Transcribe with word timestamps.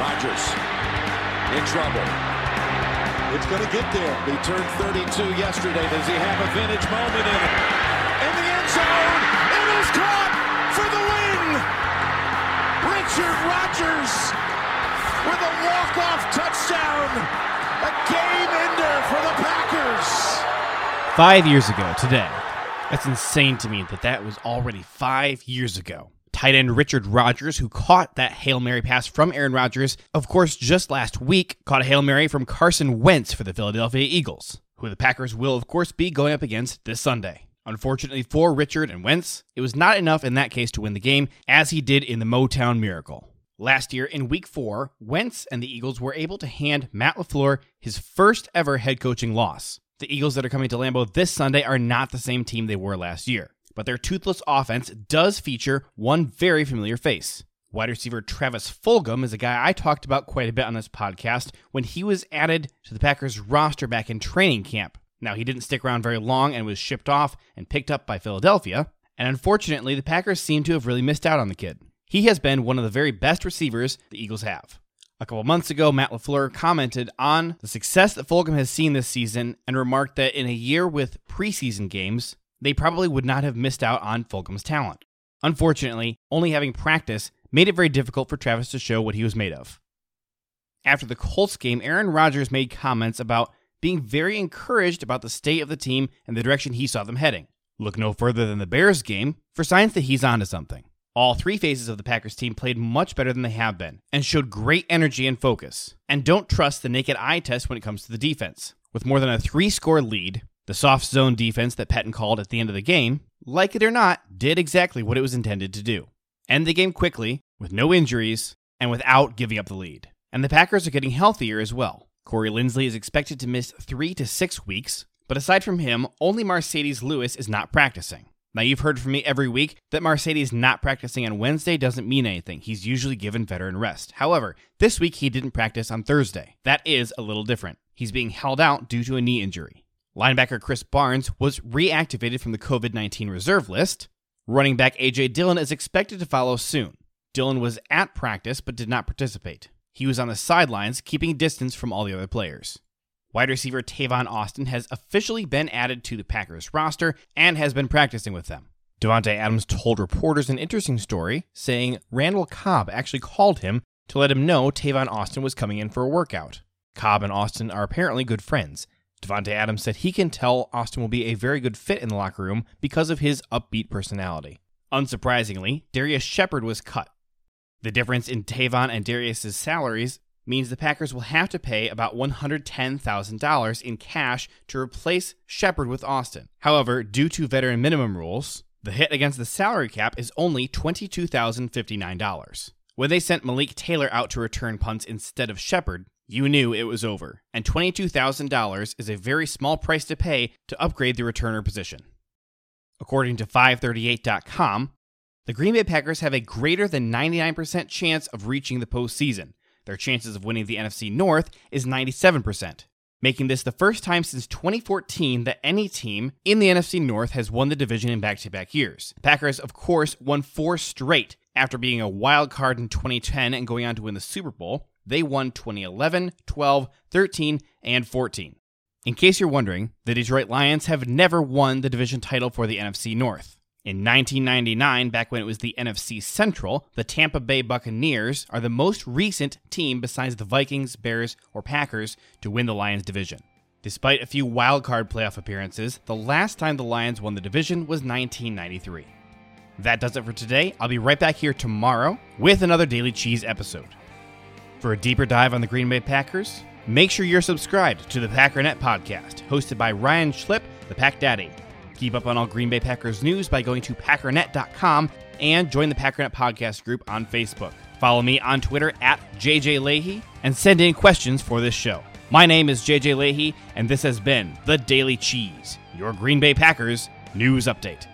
Rodgers 0.00 0.42
in 1.52 1.62
trouble. 1.68 2.06
It's 3.36 3.44
going 3.52 3.60
to 3.60 3.68
get 3.68 3.84
there. 3.92 4.14
He 4.24 4.32
turned 4.40 4.64
32 4.80 5.36
yesterday. 5.36 5.84
Does 5.92 6.06
he 6.08 6.16
have 6.16 6.40
a 6.40 6.48
vintage 6.56 6.86
moment 6.88 7.20
in 7.20 7.36
it? 7.36 7.52
In 8.24 8.32
the 8.32 8.46
end 8.48 8.68
zone, 8.72 9.20
it 9.54 9.66
is 9.76 9.88
caught 9.92 10.34
for 10.72 10.88
the 10.88 11.02
win. 11.04 11.44
Richard 12.96 13.36
Rodgers 13.44 14.12
with 15.28 15.40
a 15.44 15.52
walk-off 15.68 16.22
touchdown. 16.32 17.08
A 17.84 17.92
game 18.08 18.50
ender 18.56 18.96
for 19.12 19.20
the 19.20 19.34
Packers. 19.36 20.08
Five 21.14 21.46
years 21.46 21.68
ago 21.68 21.94
today. 22.00 22.28
That's 22.90 23.06
insane 23.06 23.58
to 23.58 23.68
me 23.68 23.84
that 23.90 24.02
that 24.02 24.24
was 24.24 24.38
already 24.46 24.82
five 24.82 25.42
years 25.44 25.76
ago. 25.76 26.10
Tight 26.40 26.54
end 26.54 26.74
Richard 26.74 27.04
Rodgers, 27.04 27.58
who 27.58 27.68
caught 27.68 28.16
that 28.16 28.32
Hail 28.32 28.60
Mary 28.60 28.80
pass 28.80 29.06
from 29.06 29.30
Aaron 29.30 29.52
Rodgers, 29.52 29.98
of 30.14 30.26
course, 30.26 30.56
just 30.56 30.90
last 30.90 31.20
week, 31.20 31.58
caught 31.66 31.82
a 31.82 31.84
Hail 31.84 32.00
Mary 32.00 32.28
from 32.28 32.46
Carson 32.46 32.98
Wentz 33.00 33.34
for 33.34 33.44
the 33.44 33.52
Philadelphia 33.52 34.08
Eagles, 34.08 34.58
who 34.78 34.88
the 34.88 34.96
Packers 34.96 35.34
will, 35.34 35.54
of 35.54 35.66
course, 35.66 35.92
be 35.92 36.10
going 36.10 36.32
up 36.32 36.40
against 36.40 36.82
this 36.86 36.98
Sunday. 36.98 37.42
Unfortunately 37.66 38.22
for 38.22 38.54
Richard 38.54 38.90
and 38.90 39.04
Wentz, 39.04 39.44
it 39.54 39.60
was 39.60 39.76
not 39.76 39.98
enough 39.98 40.24
in 40.24 40.32
that 40.32 40.50
case 40.50 40.70
to 40.70 40.80
win 40.80 40.94
the 40.94 40.98
game, 40.98 41.28
as 41.46 41.68
he 41.68 41.82
did 41.82 42.02
in 42.02 42.20
the 42.20 42.24
Motown 42.24 42.78
Miracle. 42.78 43.28
Last 43.58 43.92
year, 43.92 44.06
in 44.06 44.28
week 44.28 44.46
four, 44.46 44.92
Wentz 44.98 45.46
and 45.52 45.62
the 45.62 45.70
Eagles 45.70 46.00
were 46.00 46.14
able 46.14 46.38
to 46.38 46.46
hand 46.46 46.88
Matt 46.90 47.16
LaFleur 47.16 47.58
his 47.80 47.98
first 47.98 48.48
ever 48.54 48.78
head 48.78 48.98
coaching 48.98 49.34
loss. 49.34 49.78
The 49.98 50.10
Eagles 50.16 50.36
that 50.36 50.46
are 50.46 50.48
coming 50.48 50.70
to 50.70 50.78
Lambeau 50.78 51.12
this 51.12 51.30
Sunday 51.30 51.62
are 51.64 51.78
not 51.78 52.12
the 52.12 52.16
same 52.16 52.46
team 52.46 52.66
they 52.66 52.76
were 52.76 52.96
last 52.96 53.28
year, 53.28 53.50
but 53.74 53.86
their 53.86 53.98
toothless 53.98 54.42
offense 54.46 54.90
does 54.90 55.40
feature 55.40 55.86
one 55.94 56.26
very 56.26 56.64
familiar 56.64 56.96
face. 56.96 57.44
Wide 57.72 57.88
receiver 57.88 58.20
Travis 58.20 58.70
Fulgham 58.70 59.22
is 59.22 59.32
a 59.32 59.38
guy 59.38 59.64
I 59.64 59.72
talked 59.72 60.04
about 60.04 60.26
quite 60.26 60.48
a 60.48 60.52
bit 60.52 60.64
on 60.64 60.74
this 60.74 60.88
podcast 60.88 61.52
when 61.70 61.84
he 61.84 62.02
was 62.02 62.26
added 62.32 62.72
to 62.84 62.94
the 62.94 63.00
Packers 63.00 63.38
roster 63.38 63.86
back 63.86 64.10
in 64.10 64.18
training 64.18 64.64
camp. 64.64 64.98
Now, 65.20 65.34
he 65.34 65.44
didn't 65.44 65.62
stick 65.62 65.84
around 65.84 66.02
very 66.02 66.18
long 66.18 66.54
and 66.54 66.66
was 66.66 66.78
shipped 66.78 67.08
off 67.08 67.36
and 67.56 67.68
picked 67.68 67.90
up 67.90 68.06
by 68.06 68.18
Philadelphia, 68.18 68.90
and 69.16 69.28
unfortunately, 69.28 69.94
the 69.94 70.02
Packers 70.02 70.40
seem 70.40 70.64
to 70.64 70.72
have 70.72 70.86
really 70.86 71.02
missed 71.02 71.26
out 71.26 71.38
on 71.38 71.48
the 71.48 71.54
kid. 71.54 71.78
He 72.06 72.22
has 72.22 72.38
been 72.38 72.64
one 72.64 72.78
of 72.78 72.84
the 72.84 72.90
very 72.90 73.12
best 73.12 73.44
receivers 73.44 73.98
the 74.10 74.20
Eagles 74.20 74.42
have. 74.42 74.80
A 75.20 75.26
couple 75.26 75.44
months 75.44 75.70
ago, 75.70 75.92
Matt 75.92 76.10
LaFleur 76.10 76.52
commented 76.52 77.10
on 77.18 77.56
the 77.60 77.68
success 77.68 78.14
that 78.14 78.26
Fulgham 78.26 78.54
has 78.54 78.70
seen 78.70 78.94
this 78.94 79.06
season 79.06 79.58
and 79.68 79.76
remarked 79.76 80.16
that 80.16 80.34
in 80.34 80.46
a 80.46 80.52
year 80.52 80.88
with 80.88 81.24
preseason 81.28 81.90
games, 81.90 82.36
they 82.60 82.74
probably 82.74 83.08
would 83.08 83.24
not 83.24 83.44
have 83.44 83.56
missed 83.56 83.82
out 83.82 84.02
on 84.02 84.24
Fulgham's 84.24 84.62
talent. 84.62 85.04
Unfortunately, 85.42 86.18
only 86.30 86.50
having 86.50 86.72
practice 86.72 87.30
made 87.50 87.68
it 87.68 87.76
very 87.76 87.88
difficult 87.88 88.28
for 88.28 88.36
Travis 88.36 88.70
to 88.70 88.78
show 88.78 89.00
what 89.00 89.14
he 89.14 89.24
was 89.24 89.34
made 89.34 89.52
of. 89.52 89.80
After 90.84 91.06
the 91.06 91.16
Colts 91.16 91.56
game, 91.56 91.80
Aaron 91.82 92.10
Rodgers 92.10 92.50
made 92.50 92.70
comments 92.70 93.20
about 93.20 93.52
being 93.80 94.00
very 94.00 94.38
encouraged 94.38 95.02
about 95.02 95.22
the 95.22 95.30
state 95.30 95.60
of 95.62 95.68
the 95.68 95.76
team 95.76 96.08
and 96.26 96.36
the 96.36 96.42
direction 96.42 96.74
he 96.74 96.86
saw 96.86 97.04
them 97.04 97.16
heading. 97.16 97.48
Look 97.78 97.96
no 97.96 98.12
further 98.12 98.46
than 98.46 98.58
the 98.58 98.66
Bears 98.66 99.02
game 99.02 99.36
for 99.54 99.64
signs 99.64 99.94
that 99.94 100.02
he's 100.02 100.22
onto 100.22 100.44
something. 100.44 100.84
All 101.16 101.34
three 101.34 101.56
phases 101.56 101.88
of 101.88 101.96
the 101.96 102.04
Packers 102.04 102.36
team 102.36 102.54
played 102.54 102.78
much 102.78 103.16
better 103.16 103.32
than 103.32 103.42
they 103.42 103.50
have 103.50 103.76
been 103.76 104.00
and 104.12 104.24
showed 104.24 104.48
great 104.48 104.86
energy 104.88 105.26
and 105.26 105.40
focus. 105.40 105.96
And 106.08 106.24
don't 106.24 106.48
trust 106.48 106.82
the 106.82 106.88
naked 106.88 107.16
eye 107.18 107.40
test 107.40 107.68
when 107.68 107.76
it 107.76 107.82
comes 107.82 108.02
to 108.04 108.12
the 108.12 108.18
defense. 108.18 108.74
With 108.92 109.06
more 109.06 109.18
than 109.18 109.28
a 109.28 109.38
three 109.38 109.70
score 109.70 110.02
lead, 110.02 110.42
the 110.70 110.74
soft 110.74 111.04
zone 111.04 111.34
defense 111.34 111.74
that 111.74 111.88
Pettine 111.88 112.12
called 112.12 112.38
at 112.38 112.48
the 112.48 112.60
end 112.60 112.68
of 112.68 112.76
the 112.76 112.80
game, 112.80 113.22
like 113.44 113.74
it 113.74 113.82
or 113.82 113.90
not, 113.90 114.38
did 114.38 114.56
exactly 114.56 115.02
what 115.02 115.18
it 115.18 115.20
was 115.20 115.34
intended 115.34 115.74
to 115.74 115.82
do 115.82 116.06
end 116.48 116.64
the 116.64 116.72
game 116.72 116.92
quickly, 116.92 117.40
with 117.58 117.72
no 117.72 117.92
injuries, 117.92 118.54
and 118.78 118.88
without 118.88 119.36
giving 119.36 119.58
up 119.58 119.66
the 119.66 119.74
lead. 119.74 120.10
And 120.32 120.44
the 120.44 120.48
Packers 120.48 120.86
are 120.86 120.92
getting 120.92 121.10
healthier 121.10 121.58
as 121.58 121.74
well. 121.74 122.08
Corey 122.24 122.50
Linsley 122.50 122.86
is 122.86 122.94
expected 122.94 123.40
to 123.40 123.48
miss 123.48 123.72
three 123.80 124.14
to 124.14 124.26
six 124.26 124.64
weeks, 124.64 125.06
but 125.26 125.36
aside 125.36 125.64
from 125.64 125.80
him, 125.80 126.06
only 126.20 126.44
Marcedes 126.44 127.02
Lewis 127.02 127.34
is 127.34 127.48
not 127.48 127.72
practicing. 127.72 128.26
Now, 128.54 128.62
you've 128.62 128.80
heard 128.80 129.00
from 129.00 129.10
me 129.10 129.24
every 129.24 129.48
week 129.48 129.76
that 129.90 130.02
Marcedes 130.02 130.52
not 130.52 130.82
practicing 130.82 131.26
on 131.26 131.38
Wednesday 131.38 131.76
doesn't 131.76 132.08
mean 132.08 132.26
anything. 132.26 132.60
He's 132.60 132.86
usually 132.86 133.16
given 133.16 133.44
veteran 133.44 133.76
rest. 133.76 134.12
However, 134.16 134.54
this 134.78 135.00
week 135.00 135.16
he 135.16 135.30
didn't 135.30 135.50
practice 135.50 135.90
on 135.90 136.04
Thursday. 136.04 136.56
That 136.64 136.80
is 136.84 137.12
a 137.18 137.22
little 137.22 137.44
different. 137.44 137.78
He's 137.94 138.12
being 138.12 138.30
held 138.30 138.60
out 138.60 138.88
due 138.88 139.02
to 139.02 139.16
a 139.16 139.20
knee 139.20 139.42
injury. 139.42 139.84
Linebacker 140.16 140.58
Krys 140.58 140.82
Barnes 140.88 141.30
was 141.38 141.60
reactivated 141.60 142.40
from 142.40 142.52
the 142.52 142.58
COVID 142.58 142.92
19 142.92 143.30
reserve 143.30 143.68
list. 143.68 144.08
Running 144.46 144.76
back 144.76 144.96
A.J. 144.98 145.28
Dillon 145.28 145.58
is 145.58 145.70
expected 145.70 146.18
to 146.18 146.26
follow 146.26 146.56
soon. 146.56 146.96
Dillon 147.32 147.60
was 147.60 147.78
at 147.90 148.14
practice 148.14 148.60
but 148.60 148.74
did 148.74 148.88
not 148.88 149.06
participate. 149.06 149.68
He 149.92 150.06
was 150.06 150.18
on 150.18 150.26
the 150.26 150.34
sidelines, 150.34 151.00
keeping 151.00 151.36
distance 151.36 151.76
from 151.76 151.92
all 151.92 152.04
the 152.04 152.14
other 152.14 152.26
players. 152.26 152.80
Wide 153.32 153.48
receiver 153.48 153.82
Tavon 153.82 154.26
Austin 154.26 154.66
has 154.66 154.88
officially 154.90 155.44
been 155.44 155.68
added 155.68 156.02
to 156.04 156.16
the 156.16 156.24
Packers 156.24 156.74
roster 156.74 157.14
and 157.36 157.56
has 157.56 157.72
been 157.72 157.86
practicing 157.86 158.32
with 158.32 158.46
them. 158.46 158.70
Davante 159.00 159.36
Adams 159.36 159.64
told 159.64 160.00
reporters 160.00 160.50
an 160.50 160.58
interesting 160.58 160.98
story, 160.98 161.44
saying 161.54 161.98
Randall 162.10 162.46
Cobb 162.46 162.90
actually 162.90 163.20
called 163.20 163.60
him 163.60 163.82
to 164.08 164.18
let 164.18 164.32
him 164.32 164.44
know 164.44 164.70
Tavon 164.70 165.06
Austin 165.06 165.44
was 165.44 165.54
coming 165.54 165.78
in 165.78 165.88
for 165.88 166.02
a 166.02 166.08
workout. 166.08 166.62
Cobb 166.96 167.22
and 167.22 167.32
Austin 167.32 167.70
are 167.70 167.84
apparently 167.84 168.24
good 168.24 168.42
friends. 168.42 168.88
Davante 169.22 169.48
Adams 169.48 169.82
said 169.82 169.96
he 169.96 170.12
can 170.12 170.30
tell 170.30 170.70
Austin 170.72 171.02
will 171.02 171.08
be 171.08 171.26
a 171.26 171.34
very 171.34 171.60
good 171.60 171.76
fit 171.76 172.02
in 172.02 172.08
the 172.08 172.14
locker 172.14 172.42
room 172.42 172.64
because 172.80 173.10
of 173.10 173.18
his 173.18 173.42
upbeat 173.52 173.90
personality. 173.90 174.60
Unsurprisingly, 174.92 175.82
Darrius 175.92 176.22
Shepherd 176.22 176.64
was 176.64 176.80
cut. 176.80 177.10
The 177.82 177.92
difference 177.92 178.28
in 178.28 178.44
Tavon 178.44 178.90
and 178.90 179.04
Darrius's 179.04 179.56
salaries 179.56 180.20
means 180.46 180.68
the 180.68 180.76
Packers 180.76 181.14
will 181.14 181.22
have 181.22 181.48
to 181.50 181.58
pay 181.58 181.88
about 181.88 182.16
$110,000 182.16 183.82
in 183.82 183.96
cash 183.96 184.48
to 184.68 184.78
replace 184.78 185.34
Shepherd 185.46 185.88
with 185.88 186.04
Austin. 186.04 186.48
However, 186.60 187.02
due 187.02 187.28
to 187.30 187.46
veteran 187.46 187.80
minimum 187.80 188.18
rules, 188.18 188.64
the 188.82 188.92
hit 188.92 189.12
against 189.12 189.38
the 189.38 189.44
salary 189.44 189.88
cap 189.88 190.14
is 190.18 190.32
only 190.36 190.66
$22,059. 190.66 192.70
When 192.96 193.10
they 193.10 193.20
sent 193.20 193.44
Malik 193.44 193.74
Taylor 193.74 194.08
out 194.12 194.30
to 194.30 194.40
return 194.40 194.78
punts 194.78 195.04
instead 195.04 195.50
of 195.50 195.60
Shepherd, 195.60 196.06
you 196.32 196.48
knew 196.48 196.72
it 196.72 196.84
was 196.84 197.04
over, 197.04 197.42
and 197.52 197.64
$22,000 197.64 198.94
is 198.98 199.10
a 199.10 199.16
very 199.16 199.46
small 199.46 199.76
price 199.76 200.04
to 200.04 200.16
pay 200.16 200.52
to 200.68 200.80
upgrade 200.80 201.16
the 201.16 201.22
returner 201.22 201.64
position. 201.64 202.00
According 203.00 203.36
to 203.38 203.46
538.com, 203.46 204.92
the 205.46 205.52
Green 205.52 205.74
Bay 205.74 205.84
Packers 205.84 206.20
have 206.20 206.34
a 206.34 206.40
greater 206.40 206.86
than 206.86 207.10
99% 207.10 207.88
chance 207.88 208.26
of 208.28 208.46
reaching 208.46 208.78
the 208.78 208.86
postseason. 208.86 209.54
Their 209.86 209.96
chances 209.96 210.36
of 210.36 210.44
winning 210.44 210.66
the 210.66 210.76
NFC 210.76 211.10
North 211.10 211.50
is 211.72 211.86
97%, 211.86 212.84
making 213.22 213.48
this 213.48 213.62
the 213.62 213.72
first 213.72 214.04
time 214.04 214.22
since 214.22 214.46
2014 214.46 215.44
that 215.44 215.58
any 215.64 215.88
team 215.88 216.32
in 216.44 216.58
the 216.58 216.68
NFC 216.68 217.00
North 217.00 217.32
has 217.32 217.50
won 217.50 217.70
the 217.70 217.76
division 217.76 218.10
in 218.10 218.20
back 218.20 218.38
to 218.40 218.50
back 218.50 218.74
years. 218.74 219.14
Packers, 219.22 219.58
of 219.58 219.72
course, 219.72 220.20
won 220.20 220.42
four 220.42 220.78
straight 220.78 221.36
after 221.56 221.78
being 221.78 222.00
a 222.00 222.08
wild 222.08 222.50
card 222.50 222.78
in 222.78 222.88
2010 222.88 223.54
and 223.54 223.66
going 223.66 223.84
on 223.84 223.96
to 223.96 224.02
win 224.02 224.14
the 224.14 224.20
Super 224.20 224.52
Bowl. 224.52 224.89
They 225.06 225.22
won 225.22 225.50
2011, 225.50 226.32
12, 226.46 226.88
13, 227.10 227.60
and 227.82 228.06
14. 228.06 228.56
In 229.06 229.14
case 229.14 229.40
you're 229.40 229.48
wondering, 229.48 229.92
the 230.04 230.14
Detroit 230.14 230.48
Lions 230.48 230.86
have 230.86 231.08
never 231.08 231.40
won 231.40 231.80
the 231.80 231.90
division 231.90 232.20
title 232.20 232.50
for 232.50 232.66
the 232.66 232.78
NFC 232.78 233.16
North. 233.16 233.56
In 233.82 234.04
1999, 234.04 235.08
back 235.08 235.32
when 235.32 235.40
it 235.40 235.46
was 235.46 235.58
the 235.58 235.74
NFC 235.78 236.22
Central, 236.22 236.86
the 236.96 237.04
Tampa 237.04 237.40
Bay 237.40 237.62
Buccaneers 237.62 238.46
are 238.50 238.60
the 238.60 238.68
most 238.68 239.06
recent 239.06 239.56
team 239.70 240.02
besides 240.02 240.36
the 240.36 240.44
Vikings, 240.44 240.96
Bears, 240.96 241.34
or 241.54 241.62
Packers 241.62 242.18
to 242.42 242.50
win 242.50 242.66
the 242.66 242.74
Lions 242.74 243.04
division. 243.04 243.40
Despite 243.80 244.20
a 244.20 244.26
few 244.26 244.44
wild 244.44 244.84
card 244.84 245.08
playoff 245.08 245.38
appearances, 245.38 245.98
the 246.04 246.14
last 246.14 246.58
time 246.58 246.76
the 246.76 246.84
Lions 246.84 247.22
won 247.22 247.34
the 247.34 247.40
division 247.40 247.86
was 247.86 248.02
1993. 248.02 249.06
That 249.78 249.98
does 249.98 250.14
it 250.14 250.26
for 250.26 250.34
today. 250.34 250.74
I'll 250.78 250.88
be 250.88 250.98
right 250.98 251.18
back 251.18 251.36
here 251.36 251.54
tomorrow 251.54 252.18
with 252.38 252.60
another 252.60 252.84
Daily 252.84 253.12
Cheese 253.12 253.44
episode. 253.44 253.88
For 254.80 254.94
a 254.94 254.96
deeper 254.96 255.26
dive 255.26 255.52
on 255.52 255.60
the 255.60 255.66
Green 255.66 255.90
Bay 255.90 256.00
Packers, 256.00 256.62
make 256.86 257.10
sure 257.10 257.26
you're 257.26 257.42
subscribed 257.42 258.08
to 258.10 258.18
the 258.18 258.28
Packernet 258.28 258.78
podcast, 258.78 259.46
hosted 259.46 259.76
by 259.76 259.92
Ryan 259.92 260.32
Schlip, 260.32 260.62
the 260.88 260.94
Pack 260.94 261.20
Daddy. 261.20 261.50
Keep 261.96 262.14
up 262.14 262.26
on 262.26 262.38
all 262.38 262.46
Green 262.46 262.70
Bay 262.70 262.80
Packers 262.80 263.22
news 263.22 263.46
by 263.46 263.60
going 263.60 263.82
to 263.82 263.94
packernet.com 263.94 265.10
and 265.38 265.70
join 265.70 265.90
the 265.90 265.94
Packernet 265.94 266.32
podcast 266.32 266.82
group 266.82 267.08
on 267.10 267.26
Facebook. 267.26 267.74
Follow 267.98 268.22
me 268.22 268.40
on 268.40 268.62
Twitter 268.62 268.94
at 269.02 269.20
JJ 269.34 269.82
Leahy 269.82 270.22
and 270.44 270.56
send 270.56 270.80
in 270.80 270.94
questions 270.94 271.42
for 271.42 271.60
this 271.60 271.74
show. 271.74 272.02
My 272.30 272.46
name 272.46 272.70
is 272.70 272.80
JJ 272.80 273.18
Leahy, 273.18 273.54
and 273.76 273.86
this 273.86 274.02
has 274.02 274.18
been 274.18 274.56
The 274.64 274.78
Daily 274.78 275.18
Cheese, 275.18 275.76
your 275.94 276.14
Green 276.14 276.40
Bay 276.40 276.54
Packers 276.54 277.10
news 277.34 277.66
update. 277.66 278.06